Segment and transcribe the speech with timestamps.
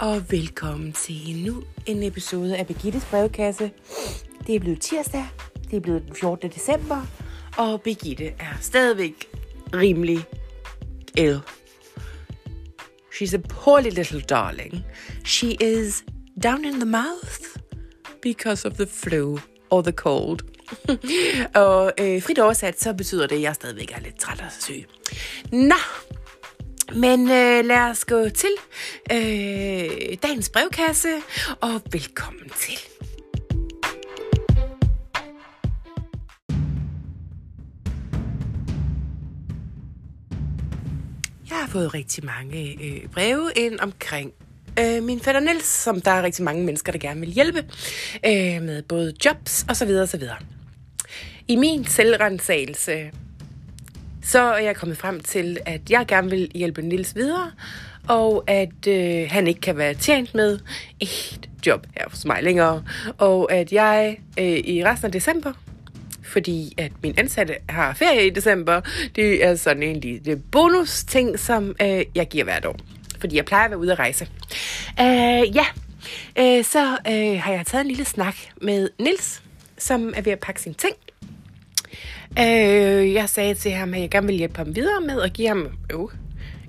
[0.00, 3.70] og velkommen til endnu en episode af Birgittes brevkasse.
[4.46, 5.24] Det er blevet tirsdag,
[5.70, 6.50] det er blevet den 14.
[6.50, 7.06] december,
[7.56, 9.26] og Birgitte er stadigvæk
[9.74, 10.24] rimelig
[11.16, 11.40] ill.
[13.14, 14.84] She's a poorly little darling.
[15.24, 16.04] She is
[16.42, 17.60] down in the mouth
[18.22, 19.38] because of the flu
[19.70, 20.38] or the cold.
[21.64, 24.84] og øh, frit oversat, så betyder det, at jeg stadigvæk er lidt træt og syg.
[25.52, 25.74] Nå,
[26.94, 28.50] men øh, lad os gå til
[29.12, 31.08] øh, dagens brevkasse,
[31.60, 32.78] og velkommen til.
[41.50, 44.32] Jeg har fået rigtig mange øh, breve ind omkring
[44.78, 47.58] øh, min fætter Niels, som der er rigtig mange mennesker, der gerne vil hjælpe
[48.26, 50.36] øh, med både jobs og så videre og så videre.
[51.48, 53.10] I min selvrensagelse
[54.28, 57.50] så er jeg kommet frem til, at jeg gerne vil hjælpe Nils videre,
[58.08, 60.58] og at øh, han ikke kan være tjent med
[61.00, 62.84] et job her hos mig længere,
[63.18, 65.52] og at jeg øh, i resten af december,
[66.22, 68.80] fordi at min ansatte har ferie i december,
[69.16, 72.76] det er sådan egentlig det bonus ting, som øh, jeg giver hvert år,
[73.20, 74.28] fordi jeg plejer at være ude at rejse.
[75.00, 75.66] Øh, ja,
[76.38, 79.42] øh, så øh, har jeg taget en lille snak med Nils,
[79.78, 80.94] som er ved at pakke sine ting,
[82.40, 85.48] Øh, jeg sagde til ham, at jeg gerne vil hjælpe ham videre med at give
[85.48, 85.98] ham øh,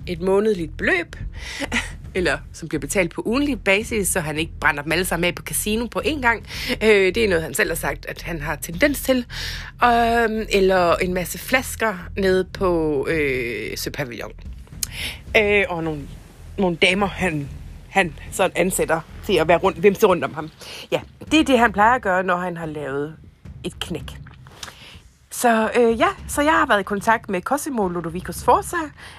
[0.06, 1.16] et månedligt beløb,
[2.14, 5.34] eller som bliver betalt på ugenlig basis, så han ikke brænder dem alle sammen af
[5.34, 6.46] på casino på én gang.
[6.82, 9.26] Øh, det er noget, han selv har sagt, at han har tendens til.
[9.84, 14.32] Øh, eller en masse flasker nede på øh, Søpavillon.
[15.36, 16.00] Øh, og nogle,
[16.58, 17.48] nogle damer, han,
[17.88, 20.50] han sådan ansætter til at være rundt, vimse rundt om ham.
[20.92, 23.16] Ja, det er det, han plejer at gøre, når han har lavet
[23.64, 24.20] et knæk.
[25.32, 28.76] Så øh, ja, så jeg har været i kontakt med Cosimo Ludovicus Forza,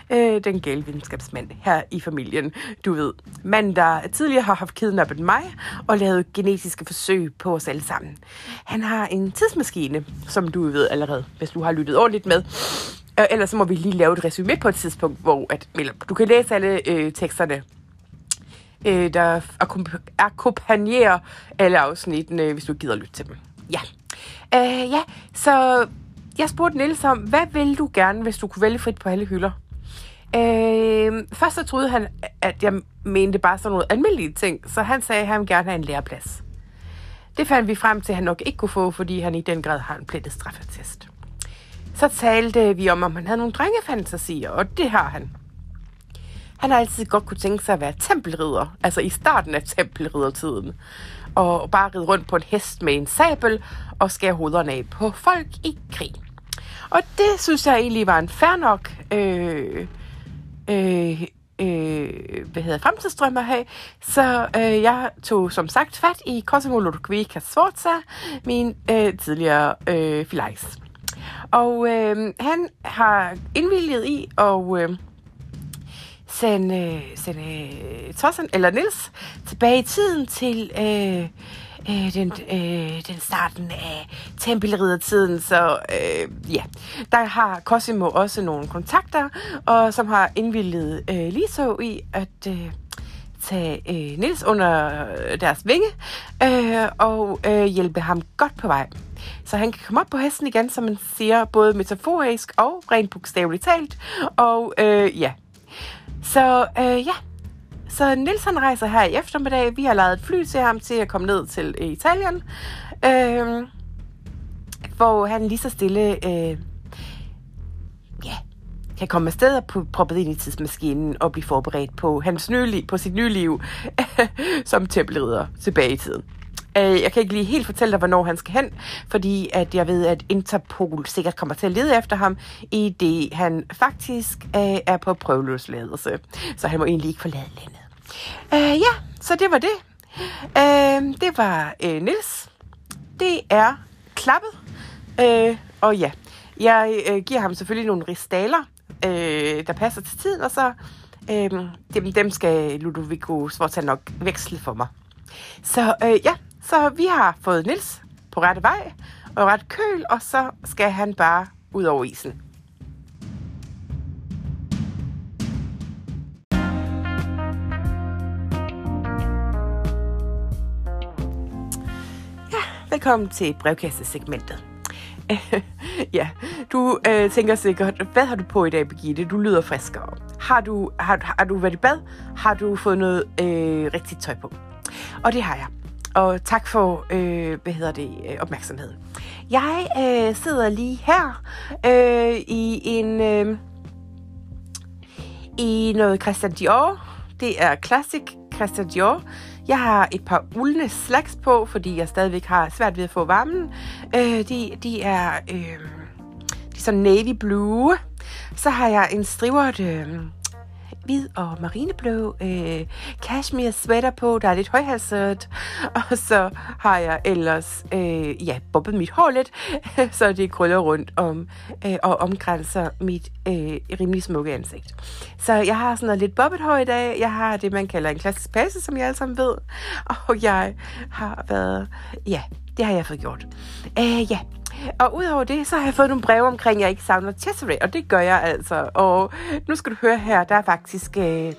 [0.10, 2.54] øh, den gale videnskabsmand her i familien.
[2.86, 5.56] Du ved, mand, der tidligere har haft kidnappet mig
[5.88, 8.18] og lavet genetiske forsøg på os alle sammen.
[8.66, 12.44] Han har en tidsmaskine, som du ved allerede, hvis du har lyttet ordentligt med.
[13.20, 15.94] Øh, ellers så må vi lige lave et resume på et tidspunkt, hvor at, eller,
[16.10, 17.64] du kan læse alle øh, teksterne
[18.86, 19.42] øh, der
[20.18, 21.20] akkompagnerer
[21.60, 23.36] alle afsnittene, hvis du gider lytte til dem.
[23.72, 23.80] Ja.
[24.56, 25.02] Øh, ja,
[25.34, 25.88] så
[26.38, 29.26] jeg spurgte Nils om, hvad vil du gerne, hvis du kunne vælge frit på alle
[29.26, 29.52] hylder?
[30.36, 32.08] Øh, først så troede han,
[32.42, 35.76] at jeg mente bare sådan noget almindelige ting, så han sagde, at han gerne have
[35.76, 36.44] en læreplads.
[37.38, 39.62] Det fandt vi frem til, at han nok ikke kunne få, fordi han i den
[39.62, 41.08] grad har en plettet straffetest.
[41.96, 45.30] Så talte vi om, om han havde nogle drengefantasier, og det har han.
[46.58, 50.74] Han har altid godt kunne tænke sig at være tempelridder, altså i starten af tempelriddertiden
[51.36, 53.64] og bare ride rundt på en hest med en sabel
[54.00, 56.12] og skære hovederne af på folk i krig.
[56.90, 59.88] Og det synes jeg egentlig var en fair nok øh,
[60.70, 61.22] øh,
[61.62, 63.66] øh, hvad hedder fremtidsdrøm at have.
[64.02, 67.90] Så øh, jeg tog som sagt fat i Cosimo Ludovica Sforza,
[68.46, 70.78] min øh, tidligere øh, filajs.
[71.52, 74.98] Og øh, han har indvilliget i og øh,
[76.32, 77.70] sende, sende
[78.08, 79.12] øh, Tossen, eller Nils
[79.48, 81.30] tilbage i tiden til øh,
[81.90, 84.10] øh, den, øh, den starten af
[84.40, 85.42] tempelriddertiden.
[85.42, 86.64] Så øh, ja,
[87.12, 89.30] der har Cosimo også nogle kontakter,
[89.66, 92.72] og som har indvildet øh, lige så i at øh,
[93.44, 95.06] tage øh, Nils under
[95.36, 95.88] deres vinge
[96.44, 98.88] øh, og øh, hjælpe ham godt på vej.
[99.46, 103.10] Så han kan komme op på hesten igen, som man siger, både metaforisk og rent
[103.10, 103.98] bogstaveligt talt.
[104.38, 105.32] Og øh, ja,
[106.24, 107.14] så øh, ja,
[107.90, 109.78] så Nilsson rejser her i eftermiddag.
[109.78, 112.44] Vi har lavet et fly til ham til at komme ned til øh, Italien.
[113.06, 113.68] Øh,
[114.98, 116.58] hvor han lige så stille øh,
[118.26, 118.38] ja,
[118.98, 122.88] kan komme afsted og proppet ind i tidsmaskinen og blive forberedt på, hans nye liv,
[122.88, 123.62] på sit nye liv
[124.66, 126.24] som tempelridder tilbage i tiden.
[126.78, 128.74] Øh, jeg kan ikke lige helt fortælle dig, hvornår han skal hen,
[129.08, 132.38] fordi at jeg ved, at Interpol sikkert kommer til at lede efter ham,
[132.72, 136.20] i det han faktisk øh, er på prøveløsladelse.
[136.58, 137.82] Så han må egentlig ikke forlade landet.
[138.54, 139.76] Øh, ja, så det var det.
[140.58, 142.50] Øh, det var øh, Nils.
[143.20, 143.74] Det er
[144.16, 144.50] klappet.
[145.20, 146.12] Øh, og ja,
[146.60, 148.64] jeg øh, giver ham selvfølgelig nogle ristaler,
[149.06, 150.74] øh, der passer til tiden, og så
[151.32, 151.50] øh,
[151.94, 154.88] dem, dem skal Ludovico Svorta nok veksle for mig.
[155.64, 158.92] Så øh, ja, så vi har fået Nils på rette vej
[159.36, 162.42] og ret køl, og så skal han bare ud over isen.
[172.52, 174.64] Ja, velkommen til brevkassesegmentet.
[176.14, 176.30] ja,
[176.72, 179.26] Du øh, tænker sikkert, hvad har du på i dag, Birgitte?
[179.26, 180.10] Du lyder friskere.
[180.40, 181.98] Har du, har, har du været i bad?
[182.38, 184.54] Har du fået noget øh, rigtigt tøj på?
[185.24, 185.81] Og det har jeg.
[186.16, 188.94] Og tak for, øh, hvad hedder det, øh, opmærksomhed.
[189.50, 191.44] Jeg øh, sidder lige her
[191.86, 193.22] øh, i en...
[193.22, 193.58] Øh,
[195.58, 197.08] i noget Christian Dior.
[197.40, 198.22] Det er Classic
[198.56, 199.24] Christian Dior.
[199.68, 203.26] Jeg har et par uldne slags på, fordi jeg stadigvæk har svært ved at få
[203.26, 203.74] varmen.
[204.16, 205.32] Øh, de, de er...
[205.52, 205.80] Øh,
[206.72, 207.98] de er sådan navy blue.
[208.56, 209.80] Så har jeg en strivert...
[209.80, 210.08] Øh,
[211.04, 212.86] hvid og marineblå øh,
[213.22, 215.50] cashmere sweater på, der er lidt højhalset,
[216.10, 219.52] og så har jeg ellers øh, ja, bobbet mit hår lidt,
[220.18, 221.48] så det krøller rundt om
[221.86, 224.96] øh, og omgrænser mit øh, rimelig smukke ansigt.
[225.40, 227.20] Så jeg har sådan noget lidt bobbet hår i dag.
[227.20, 229.56] Jeg har det, man kalder en klassisk passe, som jeg alle sammen ved.
[230.28, 230.76] Og jeg
[231.12, 231.88] har været,
[232.28, 232.42] ja,
[232.78, 233.48] det har jeg fået gjort.
[234.00, 234.40] Øh, ja,
[235.00, 237.78] og udover det, så har jeg fået nogle breve omkring, at jeg ikke savner Cesare,
[237.82, 238.90] og det gør jeg altså.
[238.94, 239.32] Og
[239.68, 241.54] nu skal du høre her, der er faktisk øh,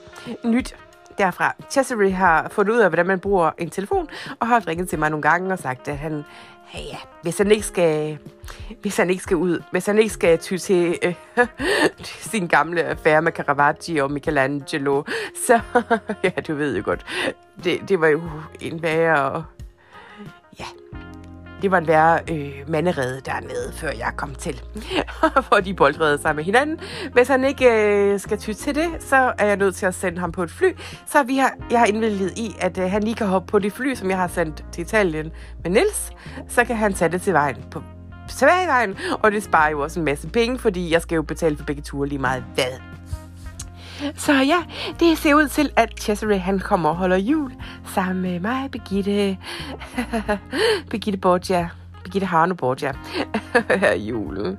[0.44, 0.76] nyt
[1.18, 1.54] derfra.
[1.70, 4.08] Cesare har fundet ud af, hvordan man bruger en telefon,
[4.40, 6.24] og har ringet til mig nogle gange og sagt, at han,
[6.66, 8.18] hey, ja, hvis han ikke skal,
[8.80, 11.14] hvis han ikke skal ud, hvis han ikke skal ty til øh,
[12.32, 15.02] sin gamle affære med Caravaggio og Michelangelo,
[15.46, 15.60] så,
[16.24, 17.06] ja, du ved jo godt,
[17.64, 18.20] det, det var jo
[18.60, 19.44] en værre,
[20.58, 20.66] ja,
[21.62, 24.62] det var en værre øh, manderede dernede, før jeg kom til.
[25.48, 26.80] For de boldrede sig med hinanden.
[27.12, 30.18] Hvis han ikke øh, skal ty til det, så er jeg nødt til at sende
[30.18, 30.66] ham på et fly.
[31.06, 33.72] Så vi har, jeg har indvilget i, at øh, han lige kan hoppe på det
[33.72, 35.32] fly, som jeg har sendt til Italien
[35.62, 36.12] med Nils.
[36.48, 37.82] Så kan han tage det til vejen på
[38.28, 41.64] Sverigevejen, og det sparer jo også en masse penge, fordi jeg skal jo betale for
[41.64, 42.91] begge ture lige meget hvad.
[44.16, 44.58] Så ja,
[45.00, 47.52] det ser ud til, at Cesare han kommer og holder jul
[47.94, 49.38] sammen med mig, Birgitte,
[50.90, 51.68] Birgitte Borgia,
[52.04, 52.92] Birgitte Harno Borgia,
[53.80, 54.58] her i julen.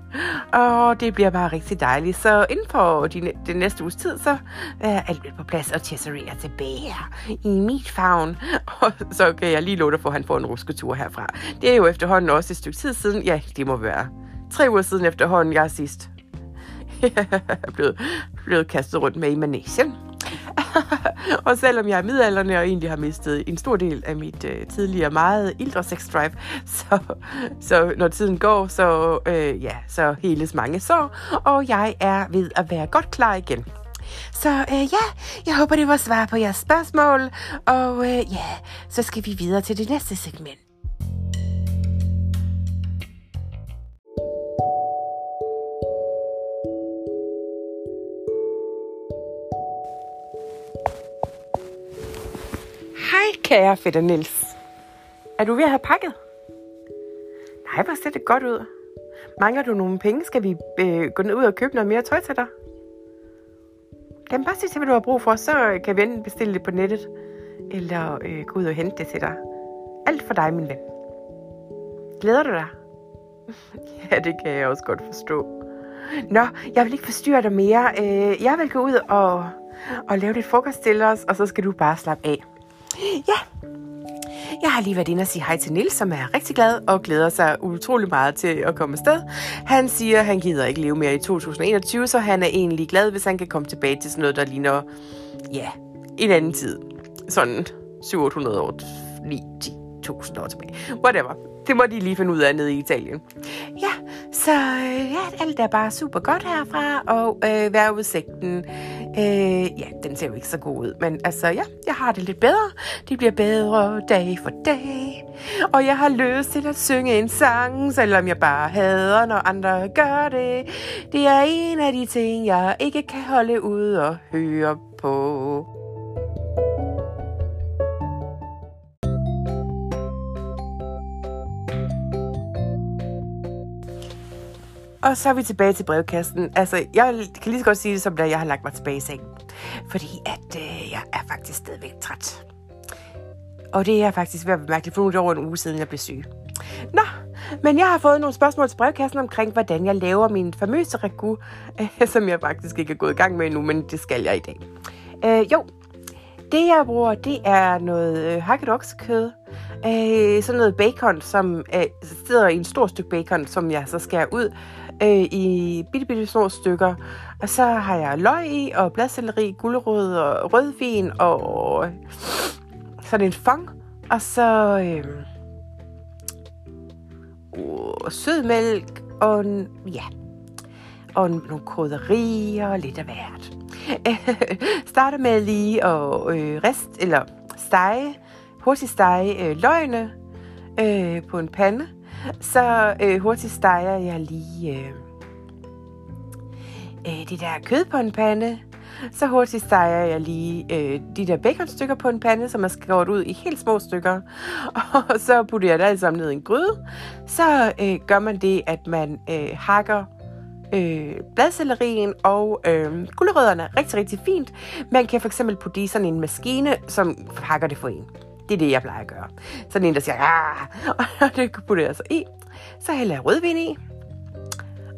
[0.54, 2.18] Og det bliver bare rigtig dejligt.
[2.18, 4.38] Så inden for de, den næste uges tid, så
[4.80, 7.12] er alt på plads, og Cesare er tilbage her
[7.44, 8.38] i mit favn.
[8.82, 11.28] Og så kan jeg lige love dig for, at han får en rusketur herfra.
[11.62, 13.24] Det er jo efterhånden også et stykke tid siden.
[13.24, 14.08] Ja, det må være
[14.52, 16.10] tre uger siden efterhånden, jeg er sidst
[17.76, 18.00] blevet,
[18.46, 19.94] blevet kastet rundt med i manesien.
[21.46, 24.68] og selvom jeg er midalderne og egentlig har mistet en stor del af mit øh,
[24.68, 26.32] tidligere meget ildre sex drive,
[26.78, 27.00] så,
[27.60, 31.16] så når tiden går, så, øh, ja, så heles mange sår,
[31.46, 33.66] og jeg er ved at være godt klar igen.
[34.34, 35.06] Så øh, ja,
[35.46, 37.22] jeg håber, det var svar på jeres spørgsmål,
[37.66, 38.46] og øh, ja,
[38.90, 40.60] så skal vi videre til det næste segment.
[53.44, 54.46] Kære fætter Nils.
[55.40, 56.14] Er du ved at have pakket?
[57.74, 58.66] Nej, hvor ser det godt ud.
[59.42, 60.26] Mangler du nogle penge?
[60.26, 62.46] Skal vi øh, gå ned ud og købe noget mere tøj til dig?
[64.30, 66.64] Kan bare sige til, hvad du har brug for, så kan vi enten bestille det
[66.64, 67.10] på nettet,
[67.72, 69.36] eller øh, gå ud og hente det til dig.
[70.08, 70.78] Alt for dig, min ven.
[72.22, 72.66] Glæder du dig?
[74.12, 75.64] ja, det kan jeg også godt forstå.
[76.30, 76.42] Nå,
[76.76, 77.92] jeg vil ikke forstyrre dig mere.
[78.00, 79.50] Øh, jeg vil gå ud og,
[80.10, 82.44] og lave lidt frokost til os, og så skal du bare slappe af.
[83.02, 83.40] Ja,
[84.62, 87.02] jeg har lige været inde og sige hej til Nils, som er rigtig glad og
[87.02, 89.22] glæder sig utrolig meget til at komme afsted.
[89.66, 93.12] Han siger, at han gider ikke leve mere i 2021, så han er egentlig glad,
[93.12, 94.82] hvis han kan komme tilbage til sådan noget, der ligner,
[95.54, 95.70] ja,
[96.18, 96.80] en anden tid.
[97.30, 97.66] Sådan
[98.04, 98.80] 700 år,
[99.26, 100.76] 9, 10, 1000 år tilbage.
[101.04, 101.34] Whatever.
[101.68, 103.22] Det må de lige finde ud af nede i Italien.
[103.82, 104.03] Ja,
[104.34, 108.66] så øh, ja, alt er bare super godt herfra, og øh, vejrudsigten,
[109.18, 112.24] øh, ja, den ser jo ikke så god ud, men altså, ja, jeg har det
[112.24, 112.72] lidt bedre.
[113.10, 115.26] Det bliver bedre dag for dag,
[115.74, 119.88] og jeg har lyst til at synge en sang, selvom jeg bare hader, når andre
[119.88, 120.66] gør det.
[121.12, 125.83] Det er en af de ting, jeg ikke kan holde ud og høre på.
[135.04, 136.52] Og så er vi tilbage til brevkassen.
[136.56, 138.98] Altså, jeg kan lige så godt sige det som da jeg har lagt mig tilbage
[138.98, 139.28] i sengen.
[139.90, 142.46] Fordi at øh, jeg er faktisk stadigvæk træt.
[143.74, 145.80] Og det er faktisk ved at bemærke, for nu er det over en uge siden,
[145.80, 146.24] jeg blev syg.
[146.94, 147.02] Nå,
[147.64, 151.38] men jeg har fået nogle spørgsmål til brevkassen omkring, hvordan jeg laver min famøse ragu,
[151.82, 154.36] øh, som jeg faktisk ikke er gået i gang med endnu, men det skal jeg
[154.36, 154.60] i dag.
[155.26, 155.66] Øh, jo,
[156.52, 159.32] det jeg bruger, det er noget øh, hakket oksekød,
[159.86, 161.84] øh, sådan noget bacon, som øh,
[162.28, 164.54] sidder i en stor stykke bacon, som jeg så skærer ud
[165.02, 166.96] øh, i bitte, bitte små stykker.
[167.42, 171.92] Og så har jeg løg i, og bladcelleri, gulerod og rødvin, og øh,
[173.02, 173.70] sådan en fang.
[174.12, 175.24] Og så øh, øh
[178.06, 179.46] og sødmælk, og
[179.94, 180.04] ja,
[181.16, 183.58] og nogle krydderier og lidt af hvert.
[184.92, 187.22] Starter med lige at øh, rest, eller
[187.58, 188.20] stege,
[188.60, 190.12] hurtigt stege øh, løgene
[190.80, 191.88] øh, på en pande.
[192.42, 194.90] Så øh, hurtigt steger jeg lige øh,
[197.08, 198.60] øh, det der kød på en pande.
[199.12, 203.10] Så hurtigt steger jeg lige øh, de der baconstykker på en pande, som er skåret
[203.10, 204.22] ud i helt små stykker.
[205.10, 206.86] Og så putter jeg det alt sammen ned i en gryde.
[207.28, 210.06] Så øh, gør man det, at man øh, hakker
[210.74, 214.54] øh, bladcellerien og øh, gulerødderne rigtig, rigtig fint.
[214.92, 218.06] Man kan for eksempel putte i sådan en maskine, som hakker det for en.
[218.54, 219.28] Det er det, jeg plejer at gøre.
[219.70, 220.68] Sådan en, der siger, ah,
[221.22, 222.24] og det putter jeg så i.
[222.80, 223.78] Så hælder jeg rødvin i.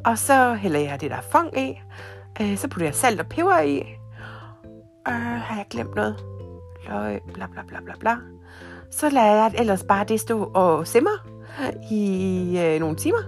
[0.05, 1.81] Og så hælder jeg det der fong i.
[2.41, 3.77] Øh, så putter jeg salt og peber i.
[5.07, 6.15] Øh, har jeg glemt noget?
[6.87, 8.15] Løg, bla bla bla bla bla.
[8.91, 11.27] Så lader jeg ellers bare det stå og simmer
[11.91, 13.23] i øh, nogle timer.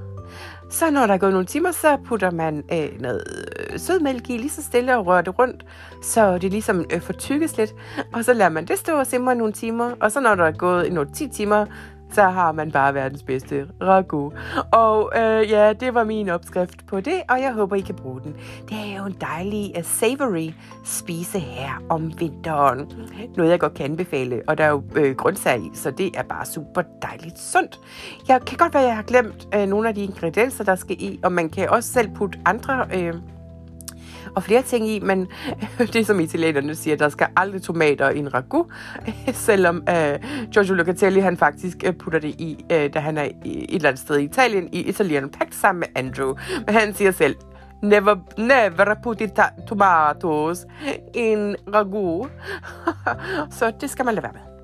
[0.69, 3.46] Så når der er gået nogle timer, så putter man øh, noget
[3.79, 5.65] sødmælk i lige så stille og rører det rundt,
[6.03, 7.73] så det ligesom øh, fortykkes lidt.
[8.13, 9.91] Og så lader man det stå og simre nogle timer.
[9.99, 11.65] Og så når der er gået nogle 10 timer,
[12.11, 14.33] så har man bare verdens bedste ragu.
[14.71, 18.21] Og øh, ja, det var min opskrift på det, og jeg håber, I kan bruge
[18.21, 18.35] den.
[18.69, 20.49] Det er jo en dejlig uh, savory
[20.83, 22.91] spise her om vinteren.
[23.37, 26.23] Noget, jeg godt kan anbefale, og der er jo øh, grøntsager i, så det er
[26.23, 27.79] bare super dejligt sundt.
[28.27, 31.19] Jeg kan godt være, jeg har glemt øh, nogle af de ingredienser, der skal i,
[31.23, 32.87] og man kan også selv putte andre...
[32.93, 33.13] Øh,
[34.37, 35.27] og flere ting i, men
[35.93, 38.65] det som italienerne siger, der skal aldrig tomater i en ragu,
[39.47, 40.19] selvom øh,
[40.53, 43.89] Giorgio Locatelli han faktisk øh, putter det i, øh, da han er i, et eller
[43.89, 46.33] andet sted i Italien, i Italien Pact sammen med Andrew.
[46.65, 47.35] Men han siger selv,
[47.83, 50.65] never, never put it tomatoes
[51.13, 52.27] in ragu.
[53.57, 54.56] Så det skal man lade være med.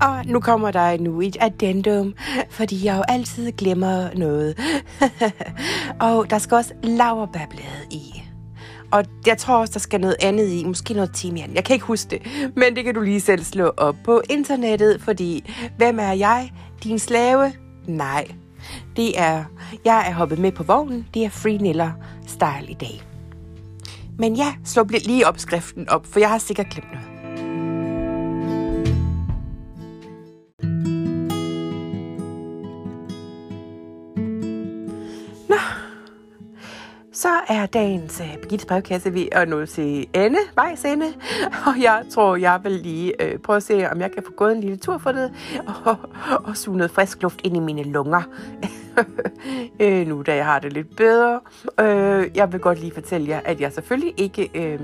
[0.00, 2.14] Og nu kommer der nu et addendum,
[2.50, 4.58] fordi jeg jo altid glemmer noget.
[6.08, 8.22] og der skal også laverbærblade i.
[8.90, 10.64] Og jeg tror også, der skal noget andet i.
[10.64, 11.54] Måske noget timian.
[11.54, 12.52] Jeg kan ikke huske det.
[12.56, 16.52] Men det kan du lige selv slå op på internettet, fordi hvem er jeg?
[16.84, 17.52] Din slave?
[17.86, 18.26] Nej.
[18.96, 19.44] Det er,
[19.84, 21.06] jeg er hoppet med på vognen.
[21.14, 21.90] Det er Free Niller
[22.26, 23.02] style i dag.
[24.18, 27.17] Men ja, slå lige opskriften op, for jeg har sikkert glemt noget.
[37.18, 41.06] Så er dagens uh, Birgittes brevkasse ved at nå til ende, vejs ende.
[41.66, 44.52] Og jeg tror, jeg vil lige uh, prøve at se, om jeg kan få gået
[44.52, 45.32] en lille tur for det,
[45.84, 45.96] og,
[46.44, 48.22] og suge noget frisk luft ind i mine lunger.
[49.80, 51.40] øh, nu da jeg har det lidt bedre.
[51.80, 54.80] Øh, jeg vil godt lige fortælle jer, at jeg selvfølgelig ikke øh,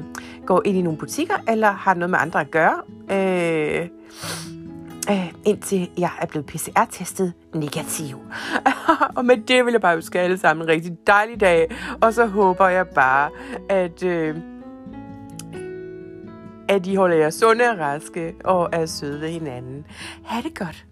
[0.47, 2.77] går ind i nogle butikker, eller har noget med andre at gøre.
[3.11, 3.89] Øh,
[5.11, 8.21] øh, indtil jeg er blevet PCR-testet negativ.
[9.17, 11.71] og med det vil jeg bare ønske alle sammen en rigtig dejlig dag,
[12.01, 13.31] og så håber jeg bare,
[13.69, 14.37] at, øh,
[16.69, 19.87] at I holder jer sunde og raske og er søde ved hinanden.
[20.25, 20.87] Ha' det godt.